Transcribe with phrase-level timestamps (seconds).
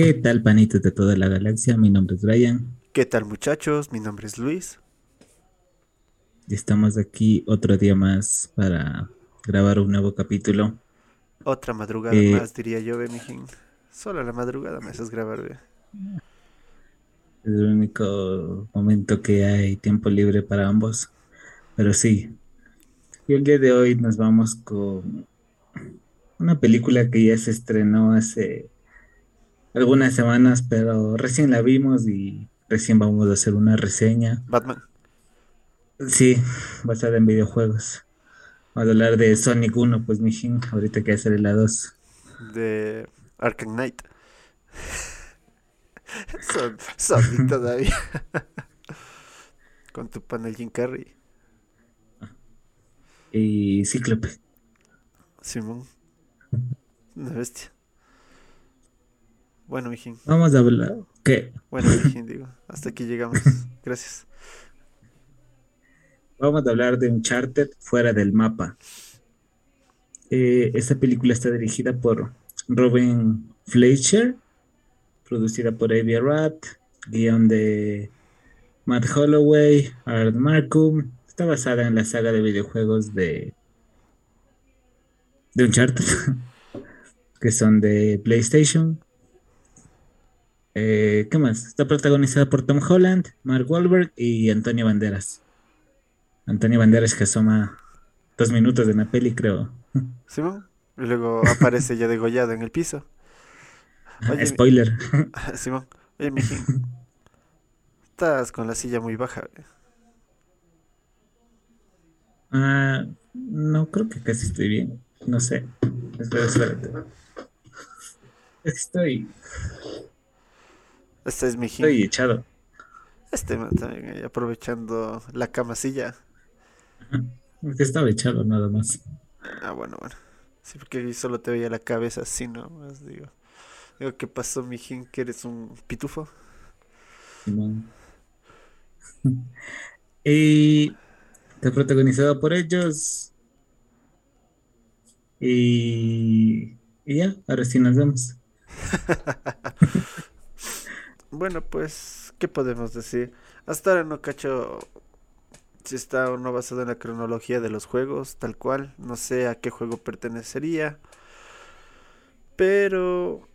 [0.00, 1.76] ¿Qué tal, panitos de toda la galaxia?
[1.76, 2.80] Mi nombre es Brian.
[2.92, 3.90] ¿Qué tal, muchachos?
[3.90, 4.78] Mi nombre es Luis.
[6.46, 9.08] Y estamos aquí otro día más para
[9.46, 10.78] grabar un nuevo capítulo.
[11.44, 13.50] Otra madrugada Eh, más, diría yo, ve, mijín.
[13.90, 15.58] Solo la madrugada me haces grabar, ve.
[17.44, 21.10] Es el único momento que hay tiempo libre para ambos.
[21.76, 22.36] Pero sí.
[23.28, 25.26] Y el día de hoy nos vamos con
[26.38, 28.69] una película que ya se estrenó hace
[29.74, 34.42] algunas semanas, pero recién la vimos y recién vamos a hacer una reseña.
[34.48, 34.82] Batman.
[36.08, 36.36] Sí,
[36.84, 38.04] basada en videojuegos.
[38.74, 41.94] Vamos a hablar de Sonic 1, pues mijín, ahorita que hacer la 2.
[42.54, 44.02] de Arkham Knight.
[46.40, 47.94] Son, Sonic todavía.
[49.92, 51.14] Con tu panel Jim Carrey.
[53.32, 54.28] Y Cíclope.
[55.42, 55.84] Simón.
[57.14, 57.72] Una bestia.
[59.70, 60.18] Bueno, mijín.
[60.24, 60.96] Vamos a hablar.
[61.22, 61.52] ¿Qué?
[61.70, 62.48] Bueno, mijín, digo.
[62.66, 63.38] Hasta aquí llegamos.
[63.84, 64.26] Gracias.
[66.40, 68.76] Vamos a hablar de Uncharted fuera del mapa.
[70.28, 72.32] Eh, esta película está dirigida por
[72.66, 74.34] Robin Fleischer,
[75.28, 76.54] producida por Avi Arad,
[77.06, 78.10] guion de
[78.86, 81.12] Matt Holloway, Art Markham.
[81.28, 83.54] Está basada en la saga de videojuegos de,
[85.54, 86.04] de Uncharted,
[87.40, 88.98] que son de PlayStation.
[90.74, 91.66] Eh, ¿qué más?
[91.66, 95.42] Está protagonizada por Tom Holland, Mark Wahlberg y Antonio Banderas.
[96.46, 97.78] Antonio Banderas que asoma
[98.38, 99.70] dos minutos de una peli, creo.
[100.26, 100.66] Simón.
[100.96, 103.06] Y luego aparece ya degollado en el piso.
[104.28, 104.92] Oye, mi- Spoiler.
[105.54, 105.86] Simón.
[106.18, 106.58] Oye, mijín.
[108.10, 109.48] Estás con la silla muy baja.
[112.50, 115.00] Ah, no, creo que casi estoy bien.
[115.26, 115.64] No sé.
[116.18, 116.90] Espera, espérate.
[118.64, 119.26] Estoy,
[121.24, 121.86] Este es mijín.
[121.86, 122.44] estoy echado.
[123.32, 126.14] Este también aprovechando la camasilla.
[127.62, 129.00] Es que estaba echado nada más.
[129.62, 130.16] Ah, bueno, bueno.
[130.62, 132.68] Sí, porque yo solo te veía la cabeza así, ¿no?
[132.70, 133.26] Más digo.
[133.98, 135.06] Digo, ¿qué pasó, mijín?
[135.06, 136.28] ¿Que eres un pitufo?
[137.44, 137.92] Simón.
[140.22, 141.00] Y
[141.54, 143.32] está protagonizado por ellos.
[145.40, 148.36] Y, y ya, ahora sí nos vemos.
[151.30, 153.32] Bueno, pues, ¿qué podemos decir?
[153.66, 154.80] Hasta ahora no cacho
[155.84, 158.94] si está o no basado en la cronología de los juegos, tal cual.
[158.98, 160.98] No sé a qué juego pertenecería.
[162.56, 163.48] Pero...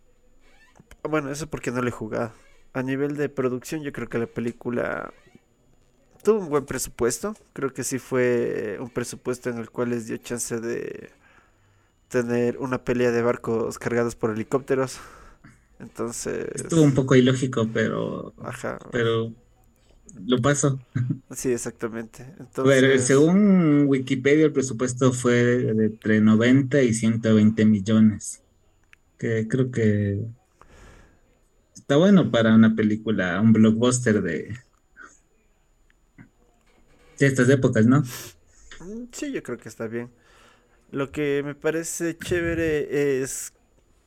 [1.02, 2.32] Bueno, eso porque no lo he jugado.
[2.72, 5.12] A nivel de producción, yo creo que la película
[6.22, 7.34] tuvo un buen presupuesto.
[7.52, 11.10] Creo que sí fue un presupuesto en el cual les dio chance de
[12.08, 14.98] tener una pelea de barcos cargados por helicópteros.
[15.78, 16.46] Entonces...
[16.54, 18.78] Estuvo un poco ilógico, pero, Ajá.
[18.90, 19.32] pero
[20.26, 20.78] lo paso.
[21.30, 22.34] Sí, exactamente.
[22.62, 28.42] Pero Entonces, según Wikipedia, el presupuesto fue de entre 90 y 120 millones.
[29.18, 30.26] Que creo que
[31.74, 34.56] está bueno para una película, un blockbuster de,
[37.18, 38.02] de estas épocas, ¿no?
[38.78, 40.12] mm, sí, yo creo que está bien.
[40.90, 43.54] Lo que me parece chévere es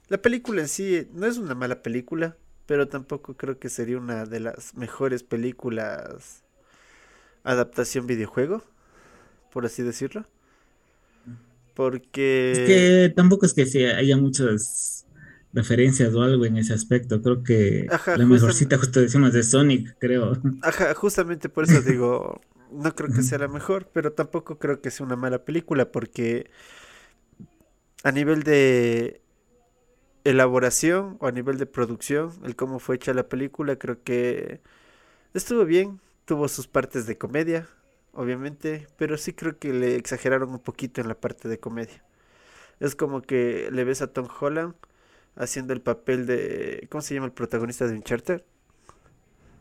[0.09, 4.25] la película en sí no es una mala película, pero tampoco creo que sería una
[4.25, 6.43] de las mejores películas
[7.43, 8.63] adaptación videojuego,
[9.51, 10.25] por así decirlo.
[12.51, 15.05] Es Porque que tampoco es que haya muchas
[15.53, 17.21] referencias o algo en ese aspecto.
[17.21, 20.33] Creo que Ajá, la mejorcita justo decimos de Sonic, creo.
[20.61, 22.41] Ajá, justamente por eso digo,
[22.71, 26.49] no creo que sea la mejor, pero tampoco creo que sea una mala película, porque
[28.03, 29.21] a nivel de
[30.24, 34.62] elaboración o a nivel de producción, el cómo fue hecha la película, creo que
[35.34, 37.68] estuvo bien, tuvo sus partes de comedia,
[38.13, 42.03] obviamente, pero sí creo que le exageraron un poquito en la parte de comedia.
[42.80, 44.75] Es como que le ves a Tom Holland
[45.36, 48.44] haciendo el papel de, ¿cómo se llama el protagonista de Uncharted?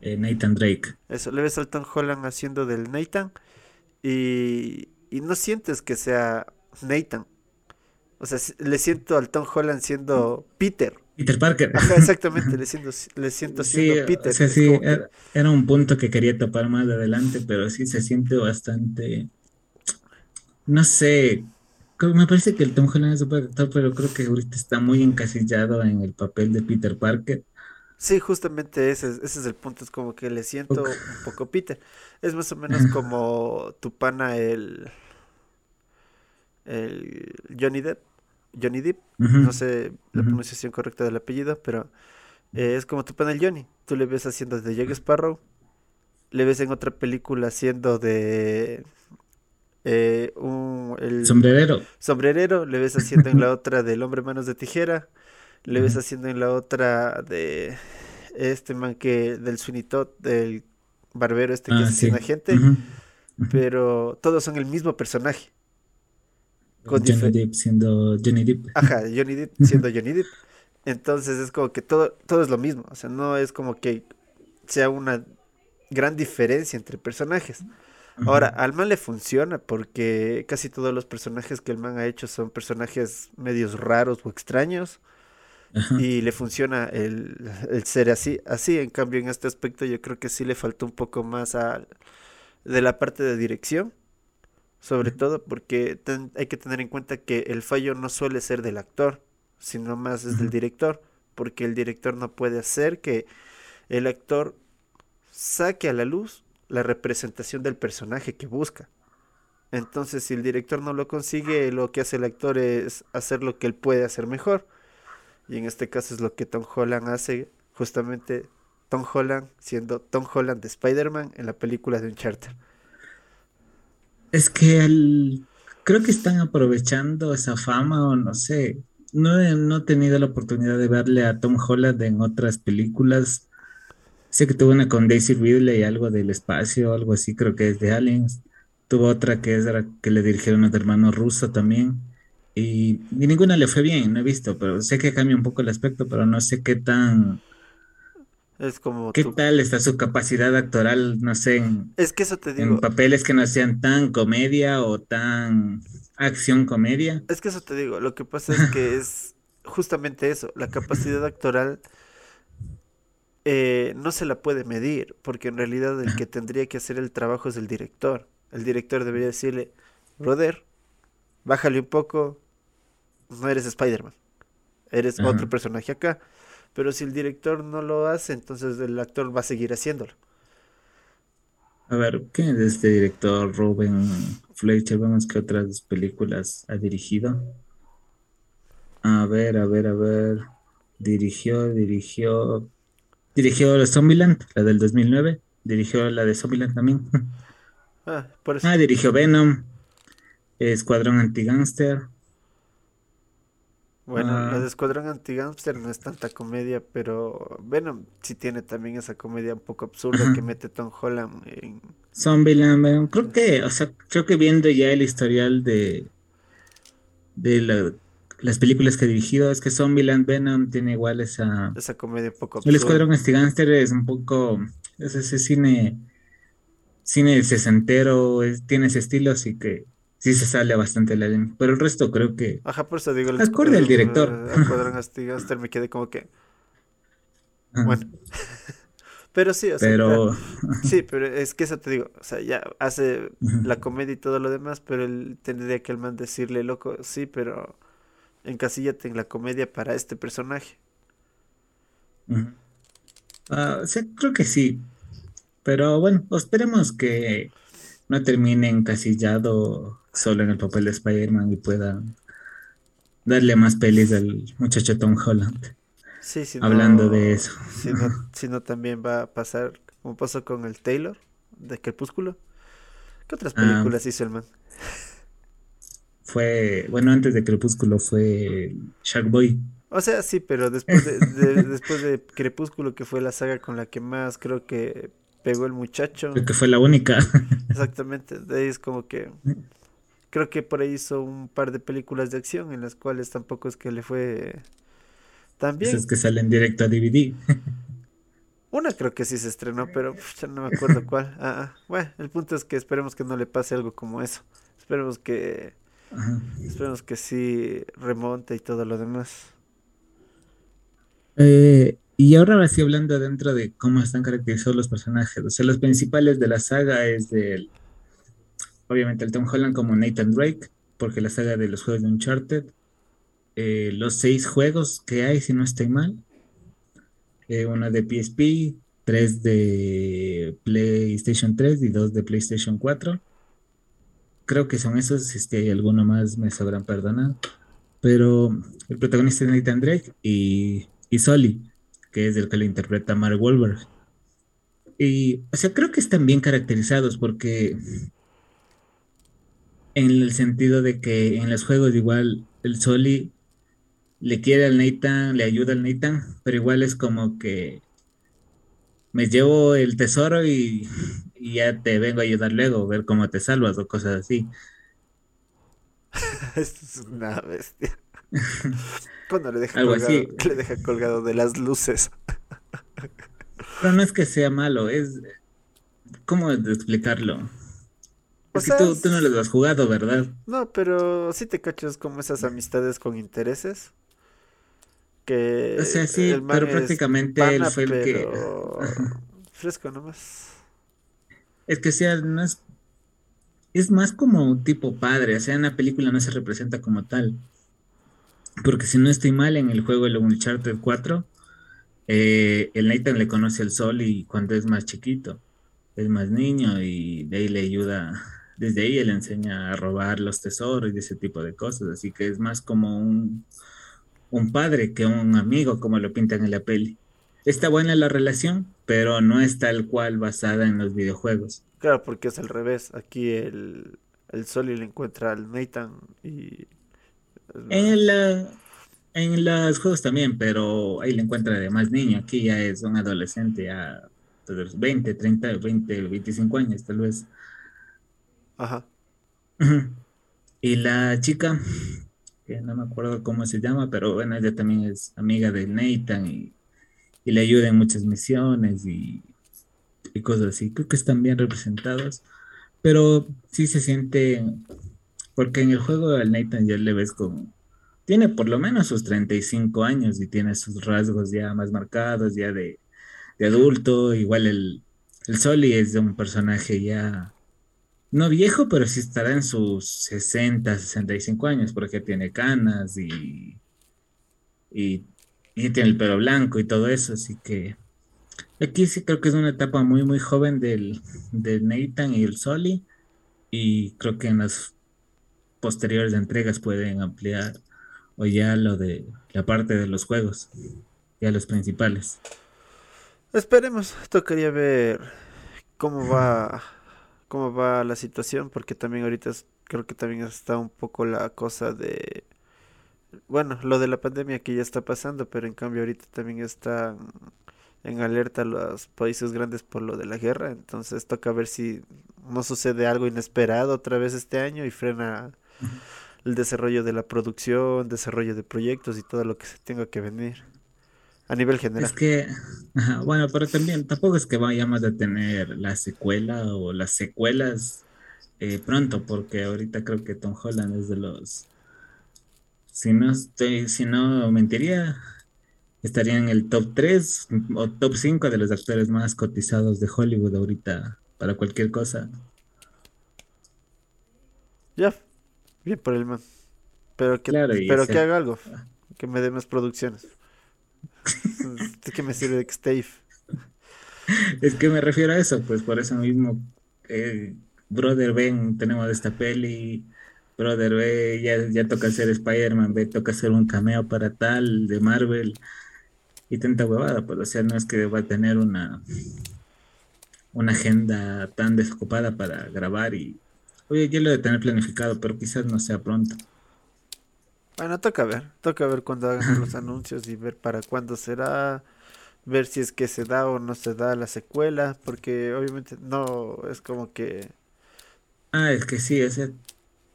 [0.01, 0.95] Eh, Nathan Drake.
[1.09, 3.33] Eso, le ves al Tom Holland haciendo del Nathan
[4.03, 6.47] y, y no sientes que sea
[6.83, 7.27] Nathan.
[8.19, 10.99] O sea, le siento al Tom Holland siendo Peter.
[11.17, 11.73] Peter Parker.
[11.73, 14.31] Ajá, exactamente, le siento, le siento Sí, siendo o Peter.
[14.31, 14.83] sea, es sí, que-
[15.35, 19.31] era, un punto que quería topar más adelante, pero sí se siente bastante,
[20.67, 21.49] no sé,
[22.01, 25.03] me parece que el Tom Holland es un actor, pero creo que ahorita está muy
[25.03, 27.45] encasillado en el papel de Peter Parker.
[27.97, 31.51] Sí, justamente ese, es- ese es el punto, es como que le siento un poco
[31.51, 31.81] Peter.
[32.23, 34.91] Es más o menos como tu pana el,
[36.65, 38.08] el Johnny Depp.
[38.63, 41.91] Johnny Depp, no sé la pronunciación correcta del apellido, pero
[42.55, 43.67] Eh, es como tu panel Johnny.
[43.85, 45.39] Tú le ves haciendo de Jack Sparrow.
[46.31, 48.85] Le ves en otra película haciendo de
[49.85, 51.83] eh, un, el Sombrerero.
[51.99, 52.65] sombrerero.
[52.67, 55.09] Le ves haciendo en la otra del hombre manos de tijera.
[55.65, 57.77] Le ves haciendo en la otra de
[58.35, 60.63] este man que del Todd, del
[61.13, 62.25] barbero este que Ah, asesina sí.
[62.25, 62.59] gente.
[63.51, 65.51] Pero todos son el mismo personaje.
[66.85, 68.67] Con Johnny Depp siendo Johnny Depp.
[68.75, 70.27] Ajá, Johnny Depp siendo Johnny Depp.
[70.85, 72.85] Entonces es como que todo, todo es lo mismo.
[72.91, 74.05] O sea, no es como que
[74.67, 75.25] sea una
[75.91, 77.65] gran diferencia entre personajes.
[78.25, 82.27] Ahora, al man le funciona porque casi todos los personajes que el man ha hecho
[82.27, 85.01] son personajes medios raros o extraños
[85.75, 85.97] Ajá.
[85.97, 88.41] y le funciona el, el ser así.
[88.47, 91.55] Así, en cambio, en este aspecto yo creo que sí le faltó un poco más
[91.55, 91.87] a,
[92.65, 93.93] de la parte de dirección,
[94.81, 98.63] sobre todo porque ten- hay que tener en cuenta que el fallo no suele ser
[98.63, 99.23] del actor,
[99.59, 101.03] sino más es del director,
[101.35, 103.27] porque el director no puede hacer que
[103.89, 104.57] el actor
[105.31, 108.89] saque a la luz la representación del personaje que busca.
[109.73, 113.59] Entonces, si el director no lo consigue, lo que hace el actor es hacer lo
[113.59, 114.67] que él puede hacer mejor.
[115.49, 118.49] Y en este caso es lo que Tom Holland hace, justamente
[118.89, 122.53] Tom Holland siendo Tom Holland de Spider-Man en la película de Uncharted.
[124.39, 125.49] Es que el-
[125.85, 128.85] creo que están aprovechando esa fama o no sé.
[129.13, 133.49] No he, no he tenido la oportunidad de verle a Tom Holland en otras películas.
[134.31, 137.81] Sé que tuvo una con Daisy Ridley, algo del espacio, algo así, creo que es
[137.81, 138.43] de Aliens.
[138.89, 139.67] Tuvo otra que es
[140.03, 142.01] que le dirigieron a hermano ruso también.
[142.55, 145.63] Y, y ninguna le fue bien, no he visto, pero sé que cambia un poco
[145.63, 147.43] el aspecto, pero no sé qué tan,
[148.59, 152.53] Es como qué tal está su capacidad actoral, no sé, en, Es que eso te
[152.57, 155.83] en digo, papeles que no sean tan comedia o tan
[156.17, 157.25] acción comedia.
[157.29, 161.25] es que eso te digo, lo que pasa es que es justamente eso, la capacidad
[161.25, 161.81] actoral
[163.45, 167.11] eh, no se la puede medir, porque en realidad el que tendría que hacer el
[167.13, 168.29] trabajo es el director.
[168.53, 169.73] El director debería decirle,
[170.19, 170.65] brother,
[171.45, 172.41] bájale un poco,
[173.31, 174.15] no eres Spider-Man,
[174.91, 176.21] eres otro personaje acá.
[176.75, 180.13] Pero si el director no lo hace, entonces el actor va a seguir haciéndolo.
[181.89, 184.11] A ver, ¿qué es este director Ruben
[184.55, 184.99] Fleischer?
[184.99, 187.43] Vemos qué otras películas ha dirigido.
[189.03, 190.41] A ver, a ver, a ver.
[190.99, 192.69] Dirigió, dirigió.
[193.35, 195.41] Dirigió Zombieland, la del 2009.
[195.65, 197.09] Dirigió la de Zombieland también.
[198.11, 198.67] Ah, por eso.
[198.67, 199.65] Ah, dirigió Venom,
[200.59, 202.09] Escuadrón Anti-Gangster.
[204.09, 208.97] Bueno, la Ah, de Escuadrón Anti-Gangster no es tanta comedia, pero Venom sí tiene también
[208.97, 211.81] esa comedia un poco absurda que mete Tom Holland en...
[212.15, 213.07] Zombieland, Venom.
[213.09, 216.07] Creo que, o sea, creo que viendo ya el historial de,
[217.37, 217.93] de la-
[218.41, 221.73] las películas que ha dirigido, es que Zombieland, Venom tiene igual esa.
[221.75, 222.77] esa comedia un poco El absurda.
[222.77, 224.61] Escuadrón Anti-Gangster es un poco.
[224.99, 225.99] Es ese cine,
[227.03, 229.87] cine sesentero, es- tiene ese estilo, así que
[230.19, 231.55] sí se sale bastante la línea.
[231.59, 232.61] Pero el resto creo que.
[232.65, 234.29] Ajá, por eso digo, el, Acorde al el, director.
[234.49, 236.29] eh, Escuadrón Anti-Gangster me quedé como que,
[237.73, 237.85] Ajá.
[237.85, 238.07] bueno,
[239.33, 240.33] pero sí, o sea, Pero.
[240.33, 240.37] ah,
[240.81, 243.31] sí, pero es que eso te digo, o sea, ya hace
[243.63, 247.27] la comedia y todo lo demás, pero él tendría que el man decirle, loco, sí,
[247.27, 247.79] pero
[248.45, 250.79] encasíllate en la comedia para este personaje.
[253.51, 254.81] Ah, sí, creo que sí.
[255.63, 257.53] Pero bueno, esperemos que
[258.09, 262.03] no termine encasillado solo en el papel de Spider-Man y pueda
[263.25, 265.77] darle más pelis al muchacho Tom Holland.
[266.21, 267.53] Sí, si Hablando de eso.
[267.69, 271.19] si no, si no también va a pasar, como pasó con el Taylor
[271.59, 272.37] de Crepúsculo.
[273.29, 274.45] ¿Qué otras Ah, películas hizo el man?
[276.23, 279.61] fue, bueno, antes de Crepúsculo fue Shark Boy.
[279.91, 283.77] O sea, sí, pero después de, de- después de Crepúsculo, que fue la saga con
[283.77, 285.11] la que más creo que
[285.43, 287.19] pegó el muchacho, Creo que fue la única.
[287.71, 289.31] exactamente, de ahí es como que
[290.31, 293.69] creo que por ahí hizo un par de películas de acción en las cuales tampoco
[293.69, 294.61] es que le fue
[295.59, 295.91] tan bien.
[295.91, 297.35] Esas que salen directo a DVD.
[298.71, 301.35] Una creo que sí se estrenó, pero ya no me acuerdo cuál.
[301.39, 301.77] Ah, ah.
[301.89, 304.43] Bueno, el punto es que esperemos que no le pase algo como eso.
[304.79, 305.73] Esperemos que,
[306.11, 306.41] Ajá.
[306.63, 309.47] esperemos que sí remonte y todo lo demás.
[311.37, 315.45] Eh, y ahora sí hablando dentro de cómo están caracterizados los personajes.
[315.45, 317.71] O sea, los principales de la saga es del,
[318.89, 322.65] obviamente el Tom Holland como Nathan Drake, porque la saga de los juegos de Uncharted.
[323.57, 326.17] Eh, los seis juegos que hay, si no estoy mal.
[327.49, 333.21] Eh, uno de PSP, tres de PlayStation 3 y dos de PlayStation 4.
[334.45, 337.37] Creo que son esos, si es que hay alguno más me sabrán perdonar.
[338.01, 338.51] Pero
[338.89, 341.63] el protagonista es Nathan Drake y, y Sully,
[342.13, 343.79] que es el que lo interpreta Mark Wahlberg.
[344.99, 347.77] Y, o sea, creo que están bien caracterizados porque
[349.95, 353.33] en el sentido de que en los juegos igual el Soli
[354.21, 357.83] le quiere al Nathan, le ayuda al Nathan, pero igual es como que
[359.13, 360.89] me llevo el tesoro y,
[361.37, 364.47] y ya te vengo a ayudar luego, ver cómo te salvas o cosas así.
[366.57, 367.99] es una bestia.
[369.29, 370.49] Cuando le deja, Algo colgado, así.
[370.49, 372.11] le deja colgado de las luces.
[373.81, 375.21] Pero no es que sea malo, es...
[376.25, 377.51] ¿Cómo explicarlo?
[378.59, 380.27] O Es que sea, tú, tú no los has jugado, ¿verdad?
[380.47, 383.93] No, pero sí te cachas como esas amistades con intereses.
[385.25, 388.29] Que O sea, sí, el pero prácticamente él pana, fue el que...
[389.53, 390.49] fresco nomás.
[391.67, 392.63] Es que sea, no es...
[393.75, 397.05] Es más como un tipo padre, o sea, en la película no se representa como
[397.05, 397.35] tal.
[398.65, 401.25] Porque si no estoy mal, en el juego el Uncharted 4,
[402.09, 405.41] eh, el Nathan le conoce al Sol y cuando es más chiquito,
[405.95, 408.21] es más niño y de ahí le ayuda,
[408.59, 412.27] desde ahí él enseña a robar los tesoros y ese tipo de cosas, así que
[412.27, 413.45] es más como un,
[414.31, 416.97] un padre que un amigo, como lo pintan en la peli.
[417.45, 421.63] Está buena la relación, pero no es tal cual basada en los videojuegos.
[421.79, 422.93] Claro, porque es al revés.
[422.95, 423.99] Aquí el,
[424.31, 426.67] el Soli le encuentra al Nathan y...
[427.71, 428.51] En la,
[429.15, 432.19] en los juegos también, pero ahí le encuentra de más niño.
[432.19, 433.69] Aquí ya es un adolescente,
[434.47, 437.25] los 20, 30, 20, 25 años, tal vez.
[438.59, 438.85] Ajá.
[440.61, 441.61] Y la chica,
[442.45, 446.27] que no me acuerdo cómo se llama, pero bueno, ella también es amiga de Nathan
[446.27, 446.53] y,
[447.25, 449.23] y le ayuda en muchas misiones y,
[450.25, 450.73] cosas así.
[450.73, 452.25] Creo que están bien representados,
[452.83, 454.45] pero sí se siente,
[455.37, 457.53] porque en el juego al Nathan ya le ves como,
[458.05, 462.53] tiene por lo menos sus 35 años y tiene sus rasgos ya más marcados, ya
[462.53, 462.81] de,
[463.39, 464.15] de adulto.
[464.15, 464.83] Igual el,
[465.29, 467.33] el Soli es un personaje ya
[468.11, 473.59] no viejo, pero sí estará en sus 60, 65 años, porque tiene canas y,
[474.71, 477.77] tiene el pelo blanco y todo eso, así que
[478.61, 482.37] aquí sí creo que es una etapa muy, muy joven del, del Nathan y el
[482.37, 482.85] Soli,
[483.51, 484.75] y creo que en las
[485.61, 487.55] posteriores entregas pueden ampliar
[488.17, 490.51] o ya lo de la parte de los juegos,
[491.21, 492.21] ya los principales.
[493.33, 493.95] Esperemos.
[494.09, 495.01] Tocaría ver
[495.77, 496.63] cómo va,
[497.29, 501.29] cómo va la situación, porque también ahorita es- creo que también está un poco la
[501.31, 502.25] cosa de,
[503.29, 506.99] bueno, lo de la pandemia que ya está pasando, pero en cambio ahorita también están
[507.85, 511.83] en alerta los países grandes por lo de la guerra, entonces toca ver si
[512.29, 515.33] no sucede algo inesperado otra vez este año y frena
[516.25, 520.01] el desarrollo de la producción, desarrollo de proyectos y todo lo que se tenga que
[520.01, 520.45] venir
[521.29, 521.95] a nivel Es general.
[521.95, 522.27] que,
[522.75, 527.87] ajá, bueno, pero también tampoco es que vayamos a tener la secuela o las secuelas
[528.41, 531.49] eh, pronto, porque ahorita creo que Tom Holland es de los,
[532.73, 534.97] si no estoy, si no mentiría,
[535.83, 540.37] estaría en el top 3 o top 5 de los actores más cotizados de Hollywood
[540.37, 542.11] ahorita para cualquier cosa.
[544.77, 544.95] Ya,
[545.65, 546.21] bien por el man.
[546.97, 548.39] Pero que, Claro, pero que haga algo,
[548.99, 550.18] que me dé más producciones.
[551.85, 552.47] ¿De qué me sirve?
[554.41, 556.41] Es que me refiero a eso, pues por eso mismo,
[556.89, 557.35] eh,
[557.69, 559.85] brother, ven, tenemos esta peli,
[560.37, 564.81] brother, ve, ya, ya toca hacer Spider-Man, ve, toca hacer un cameo para tal de
[564.81, 565.35] Marvel
[566.31, 568.83] y tanta huevada, pues o sea, no es que va a tener una,
[570.33, 573.19] una agenda tan desocupada para grabar y,
[573.69, 576.17] oye, yo lo de tener planificado, pero quizás no sea pronto.
[577.59, 581.65] Bueno, toca ver, toca ver cuando hagan los anuncios y ver para cuándo será,
[582.27, 586.39] ver si es que se da o no se da la secuela, porque obviamente no
[586.51, 587.31] es como que...
[588.33, 589.29] Ah, es que sí, o sea,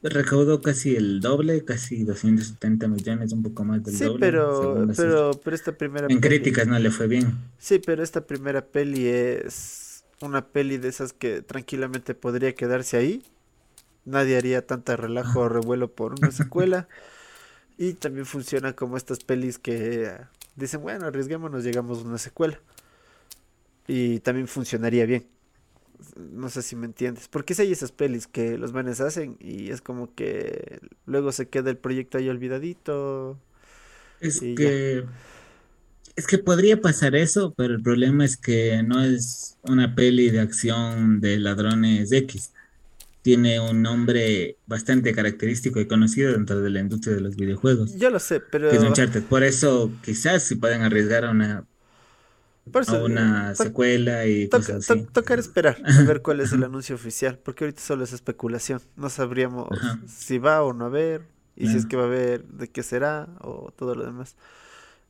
[0.03, 5.31] recaudó casi el doble, casi 270 millones, un poco más del Sí, doble, pero, pero,
[5.43, 6.29] pero esta primera En peli...
[6.29, 7.33] críticas no le fue bien.
[7.57, 13.23] Sí, pero esta primera peli es una peli de esas que tranquilamente podría quedarse ahí.
[14.05, 16.87] Nadie haría tanta relajo o revuelo por una secuela.
[17.77, 20.17] Y también funciona como estas pelis que eh,
[20.55, 22.59] dicen, bueno, arriesguémonos, llegamos a una secuela.
[23.87, 25.27] Y también funcionaría bien.
[26.17, 27.27] No sé si me entiendes.
[27.29, 31.49] Porque si hay esas pelis que los manes hacen y es como que luego se
[31.49, 33.39] queda el proyecto ahí olvidadito
[34.19, 34.55] Es ya.
[34.55, 35.03] que,
[36.15, 40.41] es que podría pasar eso, pero el problema es que no es una peli de
[40.41, 42.53] acción de ladrones X.
[43.23, 48.09] Tiene un nombre bastante característico y conocido dentro de la industria de los videojuegos, Yo
[48.11, 48.89] lo sé, que es pero...
[48.89, 49.23] Uncharted.
[49.23, 51.65] Por eso, quizás si pueden arriesgar a una
[52.71, 55.07] Por eso, eh, una to- secuela y cosas to- así.
[55.13, 58.81] tocar esperar a ver cuál es el anuncio oficial, porque ahorita solo es especulación.
[58.97, 61.21] No sabríamos Ajá, si va o no a haber,
[61.55, 64.35] y si es que va a haber, de qué será, o todo lo demás.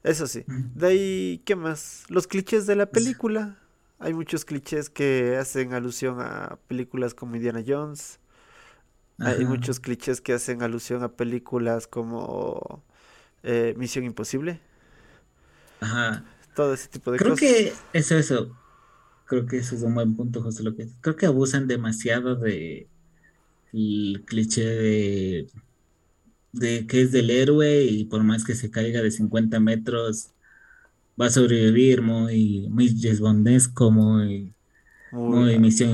[0.03, 0.43] Eso sí.
[0.75, 2.03] De ahí, ¿qué más?
[2.09, 3.57] Los clichés de la película.
[4.03, 8.19] Hay muchos clichés que hacen alusión a películas como Indiana Jones.
[9.19, 12.83] Hay muchos clichés que hacen alusión a películas como
[13.43, 14.61] eh, Misión Imposible.
[15.79, 16.25] ajá.
[16.53, 17.35] Todo ese tipo de Creo cosas.
[17.35, 18.57] que eso, eso.
[19.25, 22.89] Creo que eso es un buen punto, José, que Creo que abusan demasiado de
[23.73, 25.51] el cliché de,
[26.51, 30.32] de que es del héroe y por más que se caiga de 50 metros
[31.19, 32.89] va a sobrevivir, muy, muy
[33.19, 34.55] Bondesco, muy,
[35.11, 35.91] Muy, muy Misión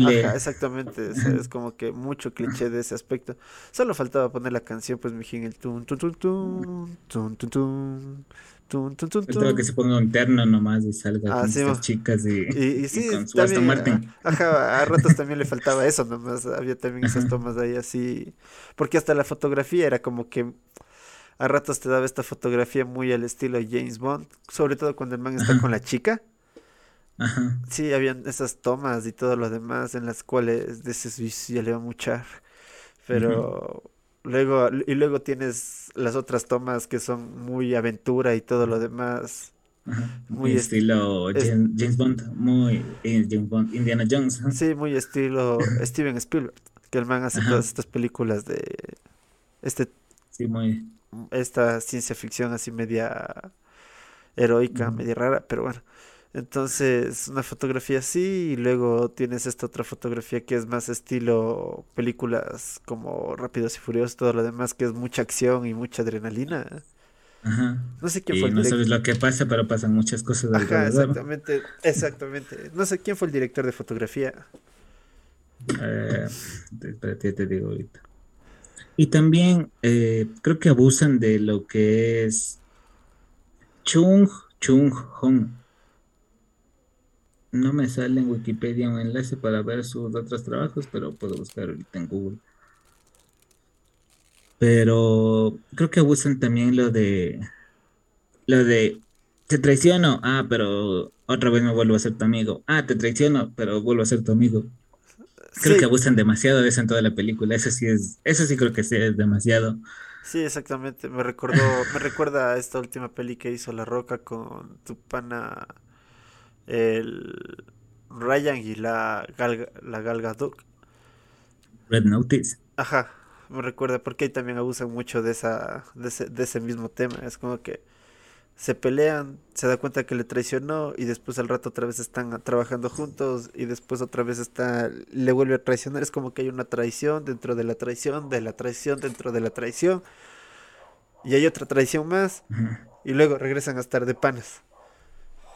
[0.00, 0.36] Ajá, Imposible.
[0.36, 3.36] exactamente, es como que mucho cliché de ese aspecto.
[3.70, 8.26] Solo faltaba poner la canción, pues, mijín, el tun tun tun tun, tun tun tun,
[8.68, 11.60] tun tun tun Faltaba que se ponga un terno nomás y salga Ah, con sí,
[11.60, 14.14] estas chicas y, Y, y y sí, con su también, ah, Martin.
[14.24, 18.34] ajá, a ratos también le faltaba eso nomás, había también esas tomas ahí así,
[18.76, 20.52] porque hasta la fotografía era como que
[21.42, 25.20] a ratos te daba esta fotografía muy al estilo James Bond, sobre todo cuando el
[25.22, 26.22] man está con la chica.
[27.18, 27.58] ajá.
[27.68, 31.62] Sí, habían esas tomas y todo lo demás en las cuales dices, "Uy, sí, ya
[31.62, 32.24] le va a muchar.
[33.06, 33.82] Pero
[34.24, 39.52] luego, y luego tienes las otras tomas que son muy aventura y todo lo demás.
[39.86, 40.08] ajá.
[40.28, 44.40] Muy est- estilo es, James, James Bond, muy eh, James Bond, Indiana Jones.
[44.48, 46.54] sí, muy estilo Steven Spielberg,
[46.90, 48.62] que el man hace todas estas películas de
[49.62, 49.88] este,
[50.30, 50.88] sí, muy.
[51.30, 53.52] Esta ciencia ficción así media
[54.36, 55.82] heroica, media rara, pero bueno.
[56.34, 62.80] Entonces, una fotografía así y luego tienes esta otra fotografía que es más estilo películas
[62.86, 66.84] como Rápidos y Furiosos, todo lo demás que es mucha acción y mucha adrenalina.
[67.42, 67.78] Ajá.
[68.02, 68.64] No sé quién fue Y el no director.
[68.64, 71.16] sabes lo que pasa, pero pasan muchas cosas Ajá, alrededor.
[71.26, 72.70] exactamente, exactamente.
[72.74, 74.46] No sé quién fue el director de fotografía.
[75.80, 76.28] Eh,
[76.78, 78.00] te- espérate, te digo ahorita.
[78.96, 82.60] Y también eh, creo que abusan de lo que es
[83.84, 84.28] Chung
[84.60, 85.48] Chung Hong.
[87.52, 91.68] No me sale en Wikipedia un enlace para ver sus otros trabajos, pero puedo buscar
[91.68, 92.38] ahorita en Google.
[94.58, 97.40] Pero creo que abusan también lo de
[98.46, 99.00] lo de
[99.46, 102.62] te traiciono, ah, pero otra vez me vuelvo a ser tu amigo.
[102.66, 104.64] Ah, te traiciono, pero vuelvo a ser tu amigo.
[105.60, 107.54] Creo que abusan demasiado de eso en toda la película.
[107.54, 109.78] Eso sí es, eso sí creo que sí es demasiado.
[110.20, 111.08] sí, exactamente.
[111.08, 115.66] Me recordó, me recuerda a esta última peli que hizo La Roca con tu pana,
[116.66, 117.64] el
[118.10, 120.56] Ryan y la Gal, la Gal Gadot.
[121.88, 122.56] Red Notice.
[122.76, 123.10] Ajá,
[123.48, 127.16] me recuerda porque ahí también abusan mucho de esa, de ese, de ese mismo tema.
[127.22, 127.82] Es como que
[128.56, 132.40] se pelean, se da cuenta que le traicionó y después al rato otra vez están
[132.42, 136.02] trabajando juntos y después otra vez está, le vuelve a traicionar.
[136.02, 139.40] Es como que hay una traición dentro de la traición, de la traición dentro de
[139.40, 140.02] la traición
[141.24, 142.44] y hay otra traición más
[143.04, 144.62] y luego regresan a estar de panas.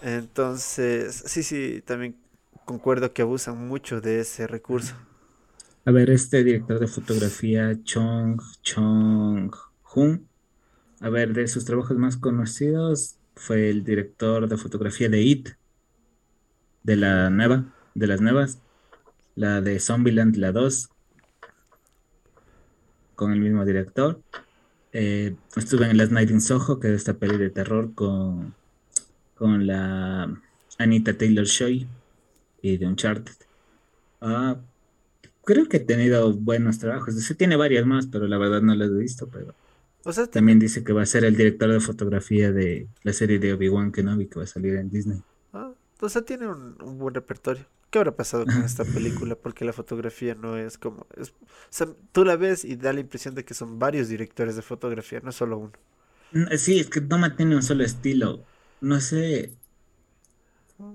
[0.03, 2.17] Entonces, sí, sí, también
[2.65, 4.95] concuerdo que abusan mucho de ese recurso.
[5.85, 9.55] A ver, este director de fotografía, Chong Chong
[9.95, 10.27] Hun.
[11.01, 15.51] A ver, de sus trabajos más conocidos, fue el director de fotografía de It,
[16.83, 18.61] de la nueva, de las nuevas,
[19.35, 20.89] la de Zombieland, la 2,
[23.15, 24.21] con el mismo director.
[24.93, 28.55] Eh, estuve en Last Night in Soho, que es esta peli de terror con,
[29.35, 30.33] con la
[30.79, 31.87] Anita Taylor-Joy
[32.63, 33.35] y de Uncharted.
[34.21, 34.57] Ah,
[35.45, 37.15] creo que ha tenido buenos trabajos.
[37.15, 39.29] Sí, tiene varias más, pero la verdad no las he visto.
[39.29, 39.55] Pero
[40.07, 43.39] O sea, también dice que va a ser el director de fotografía de la serie
[43.41, 45.23] de Obi-Wan Kenobi que va a salir en Disney.
[45.53, 47.67] Ah, o sea, tiene un, un buen repertorio.
[47.91, 49.37] ¿Qué habrá pasado con esta película?
[49.37, 51.07] Porque la fotografía no es como...
[51.17, 51.35] Es, o
[51.71, 55.21] sea, tú la ves y da la impresión de que son varios directores de fotografía,
[55.21, 55.73] no solo uno.
[56.31, 58.45] Mm, Sí, es que no mantiene un solo estilo.
[58.81, 59.59] No sé,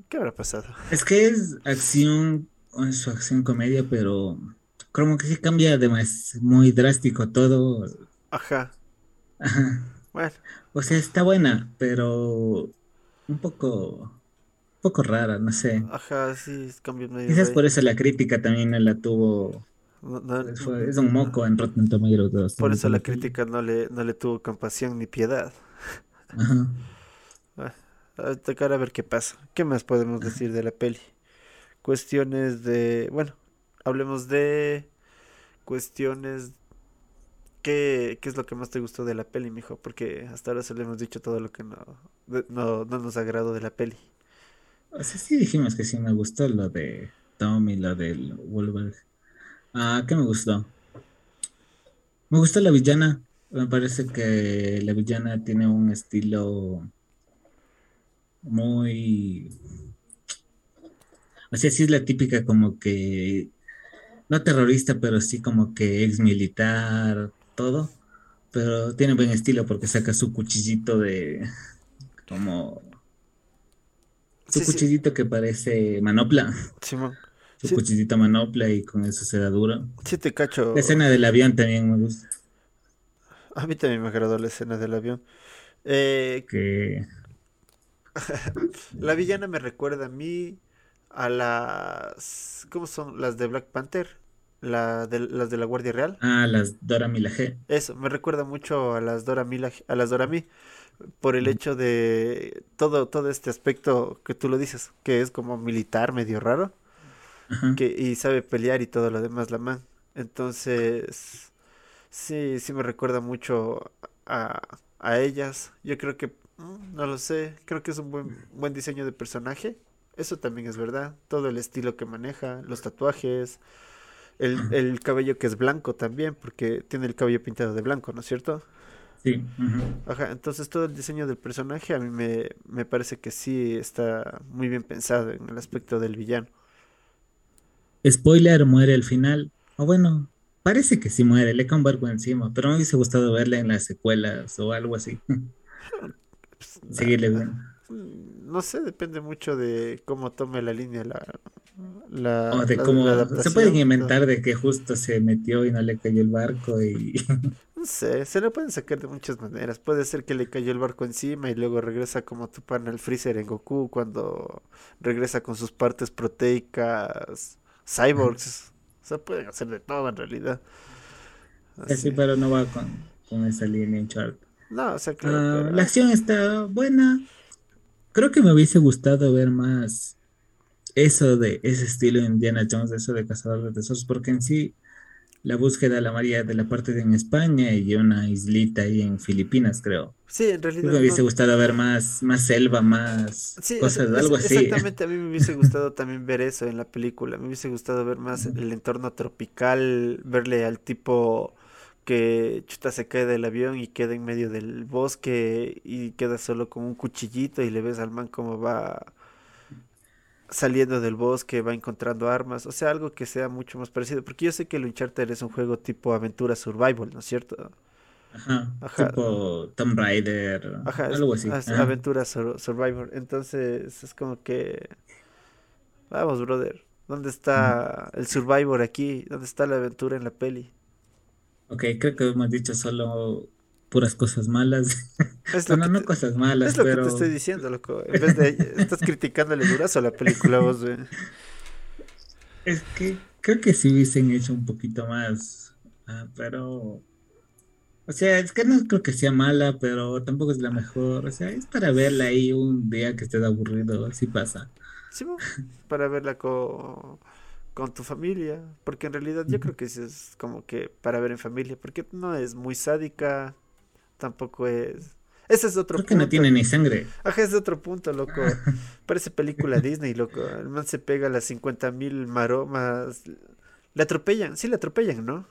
[0.10, 0.68] ¿Qué habrá pasado?
[0.90, 4.40] es que es acción, o es acción comedia, pero
[4.92, 5.90] como que sí cambia de
[6.42, 7.86] muy drástico todo.
[8.32, 8.72] Ajá.
[9.42, 9.82] Ajá.
[10.14, 10.36] Bueno,
[10.74, 12.74] O sea, está buena, pero
[13.28, 13.70] un poco,
[14.04, 15.84] un poco rara, no sé.
[15.92, 19.66] ajá, sí, es cambio medio Quizás por eso la crítica también no la tuvo.
[20.02, 23.62] No, no, pues, fue- es un moco en Rotten Tomatoes por eso la crítica no
[23.62, 25.52] le, no le tuvo compasión ni piedad.
[26.38, 26.58] Ajá.
[27.58, 27.74] Ah,
[28.18, 29.38] a tocar a ver qué pasa.
[29.54, 31.00] ¿Qué más podemos decir de la peli?
[31.82, 33.10] Cuestiones de...
[33.12, 33.36] Bueno,
[33.86, 34.90] hablemos de
[35.66, 36.54] cuestiones...
[37.62, 39.78] ¿Qué, qué es lo que más te gustó de la peli, mijo?
[39.78, 41.78] Porque hasta ahora solo hemos dicho todo lo que no,
[42.50, 43.96] no, no nos agradó de la peli.
[44.92, 48.94] O sea, sí dijimos que sí me gustó lo de Tom y lo del Wolverine.
[49.74, 50.66] Ah, ¿qué me gustó?
[52.30, 53.22] Me gustó la villana.
[53.52, 56.88] Me parece que la villana tiene un estilo
[58.42, 59.50] muy...
[61.52, 63.50] O sea, sí es la típica como que,
[64.30, 67.90] no terrorista, pero sí como que ex militar, todo.
[68.52, 71.48] Pero tiene buen estilo porque saca su cuchillito de,
[72.28, 72.82] como,
[74.48, 76.54] su Sí, sí, cuchillito que parece manopla.
[76.82, 77.18] Simón.
[77.58, 79.88] Su Sí, cuchillito manopla y con eso se da duro.
[80.06, 80.34] sí te
[80.74, 80.82] La cacho.
[80.82, 82.30] escena del avión también me gusta.
[83.56, 85.24] A mí también me agradó la escena del avión.
[85.86, 87.08] Eh, Que,
[89.00, 90.60] la villana me recuerda a mí
[91.10, 92.68] a las...
[92.72, 93.20] ¿Cómo son?
[93.22, 94.20] Las de Black Panther.
[94.62, 96.20] La de, las de la Guardia Real.
[96.22, 97.58] ah, las Dora Milaje.
[97.68, 100.46] Eso, me recuerda mucho a las Dora Mila, a las Dora Mi,
[101.22, 105.58] por el hecho de todo, todo este aspecto que tú lo dices, que es como
[105.58, 106.74] militar, medio raro,
[107.50, 107.76] Ajá.
[107.76, 109.82] que, y sabe pelear y todo lo demás, la man.
[110.16, 111.52] Entonces,
[112.10, 113.92] sí, sí me recuerda mucho
[114.26, 114.62] a,
[115.00, 115.74] a ellas.
[115.84, 119.12] Yo creo que, mm, no lo sé, creo que es un buen, buen diseño de
[119.14, 119.78] personaje.
[120.18, 121.16] Eso también es verdad.
[121.28, 123.60] Todo el estilo que maneja, los tatuajes,
[124.42, 128.22] el, el cabello que es blanco también, porque tiene el cabello pintado de blanco, ¿no
[128.22, 128.64] es cierto?
[129.24, 129.44] Sí.
[130.06, 134.42] Ajá, entonces todo el diseño del personaje a mí me, me parece que sí está
[134.50, 136.48] muy bien pensado en el aspecto del villano.
[138.08, 139.52] Spoiler, muere al final.
[139.78, 140.30] O bueno,
[140.64, 143.68] parece que sí muere, le cae un barco encima, pero me hubiese gustado verla en
[143.70, 145.20] las secuelas o algo así.
[146.92, 147.52] Seguirle bien.
[147.90, 151.40] no sé, depende mucho de cómo tome la línea la,
[152.10, 155.72] la, O de la, cómo la se pueden inventar de que justo se metió y
[155.72, 157.16] no le cayó el barco y
[157.76, 159.80] No sé, se lo pueden sacar de muchas maneras.
[159.80, 163.00] Puede ser que le cayó el barco encima y luego regresa como tu pana el
[163.00, 164.62] Freezer en Goku cuando
[165.00, 168.74] regresa con sus partes proteicas, cyborgs.
[169.04, 170.62] O sea, pueden hacer de todo en realidad.
[171.88, 174.38] así, pero no va con, con esa línea en chart.
[174.70, 175.82] No, o sea, claro, Ah, la pero...
[175.84, 177.20] acción está buena.
[178.14, 180.18] Creo que me hubiese gustado ver más
[180.96, 184.76] eso de ese estilo de Indiana Jones, eso de cazador de tesoros, porque en sí
[185.44, 189.02] la búsqueda de la María de la parte de en España y una islita ahí
[189.02, 190.16] en Filipinas, creo.
[190.28, 194.32] Sí, en realidad me hubiese gustado ver más, más selva, más Sí, es- cosas, es-
[194.32, 194.72] algo así.
[194.72, 195.04] exactamente.
[195.04, 197.38] A mí me hubiese gustado también ver eso en la película.
[197.38, 201.54] Me hubiese gustado ver más el entorno tropical, verle al tipo
[202.06, 206.70] que chuta se cae del avión y queda en medio del bosque y queda solo
[206.70, 209.14] con un cuchillito y le ves al man cómo va
[210.52, 214.46] saliendo del bosque, va encontrando armas, o sea, algo que sea mucho más parecido, porque
[214.46, 217.72] yo sé que el Uncharted es un juego tipo aventura survival, ¿no es cierto?
[218.34, 221.60] Ajá, Ajá, tipo Tomb Raider, ajá, algo así.
[221.60, 221.72] es Ajá.
[221.72, 224.90] aventura sur- survivor, entonces es como que,
[226.10, 229.26] vamos, brother, ¿dónde está el survivor aquí?
[229.30, 230.72] ¿Dónde está la aventura en la peli?
[231.68, 233.50] Ok, creo que hemos dicho solo
[233.92, 235.16] puras cosas malas.
[235.52, 237.70] Es lo Bueno, que no te, cosas malas, es lo que te estoy pero diciendo,
[237.70, 240.98] loco, en vez de, estás criticándole durazo a la película, vos, güey.
[242.66, 245.76] es que creo que sí hubiesen hecho un poquito más.
[246.08, 247.04] Ah, pero,
[248.06, 251.26] o sea, es que no creo que sea mala, pero tampoco es la mejor.
[251.26, 254.72] O sea, es para verla ahí un día que estés aburrido, así pasa.
[255.10, 255.26] Sí,
[255.88, 257.20] para verla con,
[257.74, 261.38] con tu familia, porque en realidad yo creo que es como que para ver en
[261.40, 263.56] familia, porque no es muy sádica,
[264.22, 265.18] tampoco es...
[265.50, 266.30] Ese es otro Creo que no punto.
[266.30, 267.16] tiene ni sangre.
[267.24, 268.62] Ajá, es otro punto, loco.
[269.06, 270.48] Parece película Disney, loco.
[270.48, 273.24] El man se pega las cincuenta mil maromas.
[273.96, 275.48] Le atropellan, sí le atropellan, ¿no?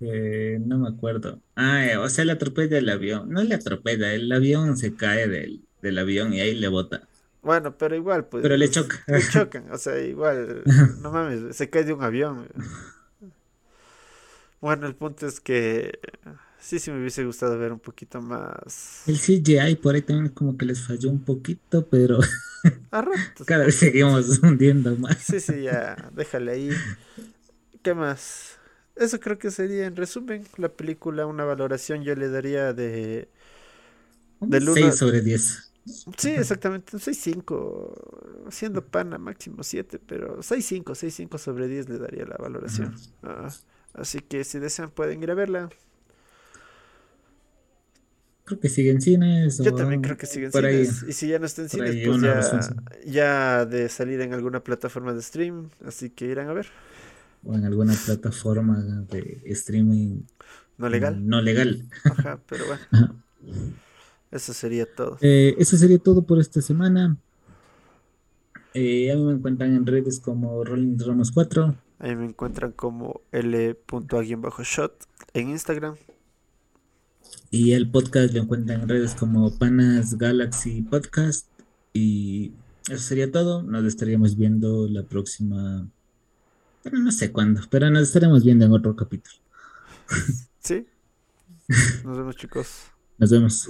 [0.00, 1.42] Eh, no me acuerdo.
[1.54, 3.30] Ah, eh, o sea, le atropella el avión.
[3.30, 7.08] No le atropella, el avión se cae del, del avión y ahí le bota.
[7.42, 9.06] Bueno, pero igual, Pero le pues, choca.
[9.06, 9.70] le chocan.
[9.72, 10.62] O sea, igual,
[11.02, 12.48] no mames, se cae de un avión.
[14.60, 15.98] Bueno, el punto es que
[16.58, 20.56] sí, sí me hubiese gustado ver un poquito más El CGI por ahí también como
[20.56, 22.18] que les falló un poquito, pero
[22.90, 25.18] a ratos, cada vez seguimos hundiendo más.
[25.18, 26.70] sí, sí, ya, déjale ahí.
[27.82, 28.58] ¿Qué más?
[28.96, 33.28] Eso creo que sería, en resumen, la película, una valoración yo le daría de
[34.40, 35.72] 1 6 sobre 10.
[36.16, 42.24] Sí, exactamente, un 6.5, siendo pana máximo 7, pero 6.5, 6.5 sobre 10 le daría
[42.24, 42.92] la valoración.
[43.22, 43.48] Ah,
[43.94, 45.70] así que si desean pueden ir a verla.
[48.46, 51.04] Creo que sigue en cines Yo también creo que sigue en por ahí, cines.
[51.08, 52.84] Y si ya no está en cines, pues razón.
[53.04, 55.70] ya, ya de salir en alguna plataforma de stream.
[55.84, 56.66] Así que irán a ver.
[57.44, 58.80] O en alguna plataforma
[59.10, 60.22] de streaming
[60.78, 61.28] No legal.
[61.28, 61.86] no legal.
[62.04, 63.14] Ajá, pero bueno, Ajá.
[64.30, 65.18] eso sería todo.
[65.20, 67.16] Eh, eso sería todo por esta semana.
[68.74, 73.22] Eh, a mí me encuentran en redes como Rolling Ramos 4 Ahí me encuentran como
[73.32, 74.92] L.A-shot
[75.32, 75.96] en Instagram.
[77.50, 81.46] Y el podcast lo encuentran en redes como Panas Galaxy Podcast.
[81.92, 82.52] Y
[82.88, 83.62] eso sería todo.
[83.62, 85.88] Nos estaríamos viendo la próxima,
[86.84, 89.36] bueno, no sé cuándo, pero nos estaremos viendo en otro capítulo.
[90.60, 90.86] Sí,
[92.04, 92.68] nos vemos chicos.
[93.18, 93.68] Nos vemos.